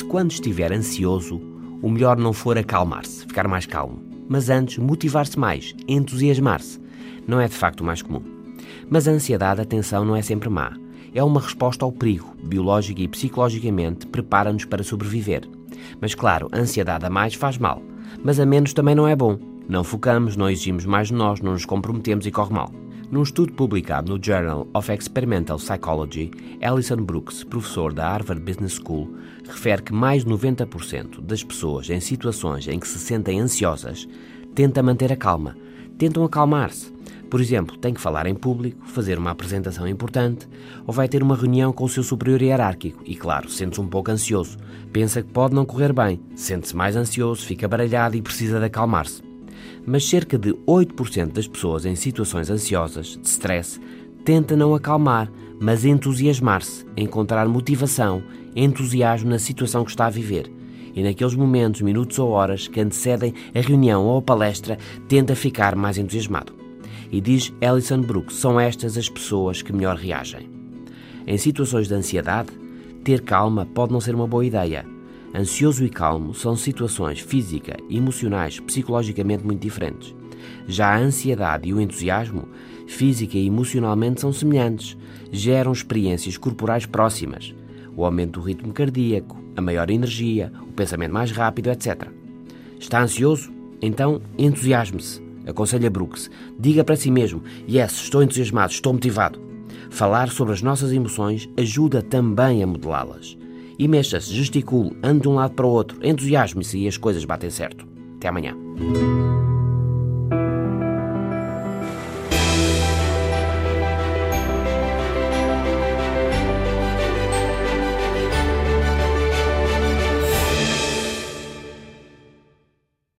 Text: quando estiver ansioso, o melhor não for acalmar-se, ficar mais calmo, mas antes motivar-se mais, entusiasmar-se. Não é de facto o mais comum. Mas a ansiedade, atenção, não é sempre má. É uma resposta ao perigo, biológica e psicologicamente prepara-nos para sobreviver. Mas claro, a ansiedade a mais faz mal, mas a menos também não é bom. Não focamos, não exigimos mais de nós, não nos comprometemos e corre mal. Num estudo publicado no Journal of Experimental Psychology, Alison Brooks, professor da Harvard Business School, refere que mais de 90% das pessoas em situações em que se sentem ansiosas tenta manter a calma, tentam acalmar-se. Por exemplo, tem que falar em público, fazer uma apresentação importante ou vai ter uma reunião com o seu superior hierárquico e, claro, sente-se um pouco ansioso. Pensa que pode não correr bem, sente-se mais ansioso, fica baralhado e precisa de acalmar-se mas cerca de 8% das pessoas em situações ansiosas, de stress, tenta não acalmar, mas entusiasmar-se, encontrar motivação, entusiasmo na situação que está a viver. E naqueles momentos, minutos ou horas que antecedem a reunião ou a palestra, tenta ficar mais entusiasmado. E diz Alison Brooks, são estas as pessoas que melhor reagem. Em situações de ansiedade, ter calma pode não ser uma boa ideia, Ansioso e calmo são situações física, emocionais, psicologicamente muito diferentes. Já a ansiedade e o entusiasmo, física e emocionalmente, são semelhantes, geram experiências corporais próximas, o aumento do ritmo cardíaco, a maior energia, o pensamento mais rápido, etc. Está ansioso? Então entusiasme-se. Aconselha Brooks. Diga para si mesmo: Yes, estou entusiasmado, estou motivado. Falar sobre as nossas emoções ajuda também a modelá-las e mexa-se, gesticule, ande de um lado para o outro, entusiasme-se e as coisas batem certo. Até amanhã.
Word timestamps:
quando 0.00 0.30
estiver 0.30 0.72
ansioso, 0.72 1.40
o 1.82 1.90
melhor 1.90 2.16
não 2.16 2.32
for 2.32 2.56
acalmar-se, 2.56 3.26
ficar 3.26 3.48
mais 3.48 3.66
calmo, 3.66 4.00
mas 4.28 4.48
antes 4.48 4.78
motivar-se 4.78 5.36
mais, 5.38 5.74
entusiasmar-se. 5.88 6.80
Não 7.26 7.40
é 7.40 7.48
de 7.48 7.54
facto 7.54 7.80
o 7.80 7.84
mais 7.84 8.00
comum. 8.00 8.22
Mas 8.88 9.08
a 9.08 9.10
ansiedade, 9.10 9.60
atenção, 9.60 10.04
não 10.04 10.14
é 10.14 10.22
sempre 10.22 10.48
má. 10.48 10.72
É 11.12 11.22
uma 11.22 11.40
resposta 11.40 11.84
ao 11.84 11.92
perigo, 11.92 12.34
biológica 12.42 13.02
e 13.02 13.08
psicologicamente 13.08 14.06
prepara-nos 14.06 14.64
para 14.64 14.84
sobreviver. 14.84 15.42
Mas 16.00 16.14
claro, 16.14 16.48
a 16.52 16.58
ansiedade 16.58 17.04
a 17.04 17.10
mais 17.10 17.34
faz 17.34 17.58
mal, 17.58 17.82
mas 18.22 18.38
a 18.38 18.46
menos 18.46 18.72
também 18.72 18.94
não 18.94 19.08
é 19.08 19.16
bom. 19.16 19.38
Não 19.68 19.84
focamos, 19.84 20.36
não 20.36 20.48
exigimos 20.48 20.86
mais 20.86 21.08
de 21.08 21.14
nós, 21.14 21.40
não 21.40 21.52
nos 21.52 21.64
comprometemos 21.64 22.26
e 22.26 22.30
corre 22.30 22.54
mal. 22.54 22.72
Num 23.12 23.22
estudo 23.22 23.52
publicado 23.52 24.10
no 24.10 24.24
Journal 24.24 24.66
of 24.72 24.90
Experimental 24.90 25.58
Psychology, 25.58 26.30
Alison 26.62 26.96
Brooks, 26.96 27.44
professor 27.44 27.92
da 27.92 28.08
Harvard 28.08 28.42
Business 28.42 28.80
School, 28.82 29.14
refere 29.46 29.82
que 29.82 29.92
mais 29.92 30.24
de 30.24 30.30
90% 30.30 31.20
das 31.20 31.44
pessoas 31.44 31.90
em 31.90 32.00
situações 32.00 32.66
em 32.66 32.80
que 32.80 32.88
se 32.88 32.98
sentem 32.98 33.38
ansiosas 33.38 34.08
tenta 34.54 34.82
manter 34.82 35.12
a 35.12 35.16
calma, 35.16 35.54
tentam 35.98 36.24
acalmar-se. 36.24 36.90
Por 37.28 37.38
exemplo, 37.38 37.76
tem 37.76 37.92
que 37.92 38.00
falar 38.00 38.26
em 38.26 38.34
público, 38.34 38.86
fazer 38.86 39.18
uma 39.18 39.32
apresentação 39.32 39.86
importante 39.86 40.48
ou 40.86 40.94
vai 40.94 41.06
ter 41.06 41.22
uma 41.22 41.36
reunião 41.36 41.70
com 41.70 41.84
o 41.84 41.90
seu 41.90 42.02
superior 42.02 42.40
hierárquico 42.40 43.02
e, 43.04 43.14
claro, 43.14 43.50
sente-se 43.50 43.80
um 43.82 43.88
pouco 43.88 44.10
ansioso. 44.10 44.56
Pensa 44.90 45.22
que 45.22 45.30
pode 45.30 45.54
não 45.54 45.66
correr 45.66 45.92
bem, 45.92 46.18
sente-se 46.34 46.74
mais 46.74 46.96
ansioso, 46.96 47.44
fica 47.44 47.68
baralhado 47.68 48.16
e 48.16 48.22
precisa 48.22 48.58
de 48.58 48.64
acalmar-se 48.64 49.31
mas 49.86 50.08
cerca 50.08 50.38
de 50.38 50.52
8% 50.66 51.32
das 51.32 51.46
pessoas 51.46 51.84
em 51.84 51.94
situações 51.94 52.50
ansiosas, 52.50 53.18
de 53.20 53.28
stress, 53.28 53.80
tenta 54.24 54.56
não 54.56 54.74
acalmar, 54.74 55.30
mas 55.60 55.84
entusiasmar-se, 55.84 56.86
encontrar 56.96 57.46
motivação, 57.48 58.22
entusiasmo 58.54 59.30
na 59.30 59.38
situação 59.38 59.84
que 59.84 59.90
está 59.90 60.06
a 60.06 60.10
viver. 60.10 60.50
E 60.94 61.02
naqueles 61.02 61.34
momentos, 61.34 61.80
minutos 61.80 62.18
ou 62.18 62.30
horas 62.30 62.68
que 62.68 62.80
antecedem 62.80 63.32
a 63.54 63.60
reunião 63.60 64.04
ou 64.04 64.18
a 64.18 64.22
palestra, 64.22 64.78
tenta 65.08 65.34
ficar 65.34 65.74
mais 65.74 65.96
entusiasmado. 65.96 66.52
E 67.10 67.20
diz 67.20 67.52
Alison 67.60 68.00
Brooks, 68.00 68.36
são 68.36 68.58
estas 68.58 68.96
as 68.96 69.08
pessoas 69.08 69.62
que 69.62 69.72
melhor 69.72 69.96
reagem. 69.96 70.48
Em 71.26 71.38
situações 71.38 71.88
de 71.88 71.94
ansiedade, 71.94 72.50
ter 73.04 73.22
calma 73.22 73.66
pode 73.66 73.92
não 73.92 74.00
ser 74.00 74.14
uma 74.14 74.26
boa 74.26 74.44
ideia, 74.44 74.84
Ansioso 75.34 75.82
e 75.82 75.88
calmo 75.88 76.34
são 76.34 76.54
situações 76.54 77.18
física, 77.20 77.78
emocionais, 77.88 78.60
psicologicamente 78.60 79.42
muito 79.42 79.62
diferentes. 79.62 80.14
Já 80.68 80.88
a 80.88 80.98
ansiedade 80.98 81.70
e 81.70 81.72
o 81.72 81.80
entusiasmo, 81.80 82.48
física 82.86 83.38
e 83.38 83.46
emocionalmente, 83.46 84.20
são 84.20 84.30
semelhantes, 84.30 84.94
geram 85.30 85.72
experiências 85.72 86.36
corporais 86.36 86.84
próximas, 86.84 87.54
o 87.96 88.04
aumento 88.04 88.40
do 88.40 88.44
ritmo 88.44 88.74
cardíaco, 88.74 89.42
a 89.56 89.62
maior 89.62 89.90
energia, 89.90 90.52
o 90.68 90.72
pensamento 90.72 91.12
mais 91.12 91.30
rápido, 91.30 91.70
etc. 91.70 92.08
Está 92.78 93.02
ansioso? 93.02 93.50
Então 93.80 94.20
entusiasme-se. 94.36 95.22
Aconselha 95.46 95.88
Brooks. 95.88 96.30
Diga 96.58 96.84
para 96.84 96.94
si 96.94 97.10
mesmo: 97.10 97.42
Yes, 97.68 97.92
estou 97.92 98.22
entusiasmado, 98.22 98.72
estou 98.72 98.92
motivado. 98.92 99.40
Falar 99.90 100.28
sobre 100.28 100.52
as 100.52 100.62
nossas 100.62 100.92
emoções 100.92 101.48
ajuda 101.56 102.02
também 102.02 102.62
a 102.62 102.66
modelá-las 102.66 103.36
e 103.82 103.88
mexa-se, 103.88 104.32
gesticule, 104.32 104.96
ande 105.02 105.22
de 105.22 105.28
um 105.28 105.34
lado 105.34 105.54
para 105.54 105.66
o 105.66 105.70
outro, 105.70 105.98
entusiasme-se 106.06 106.78
e 106.78 106.86
as 106.86 106.96
coisas 106.96 107.24
batem 107.24 107.50
certo. 107.50 107.84
Até 108.16 108.28
amanhã. 108.28 108.56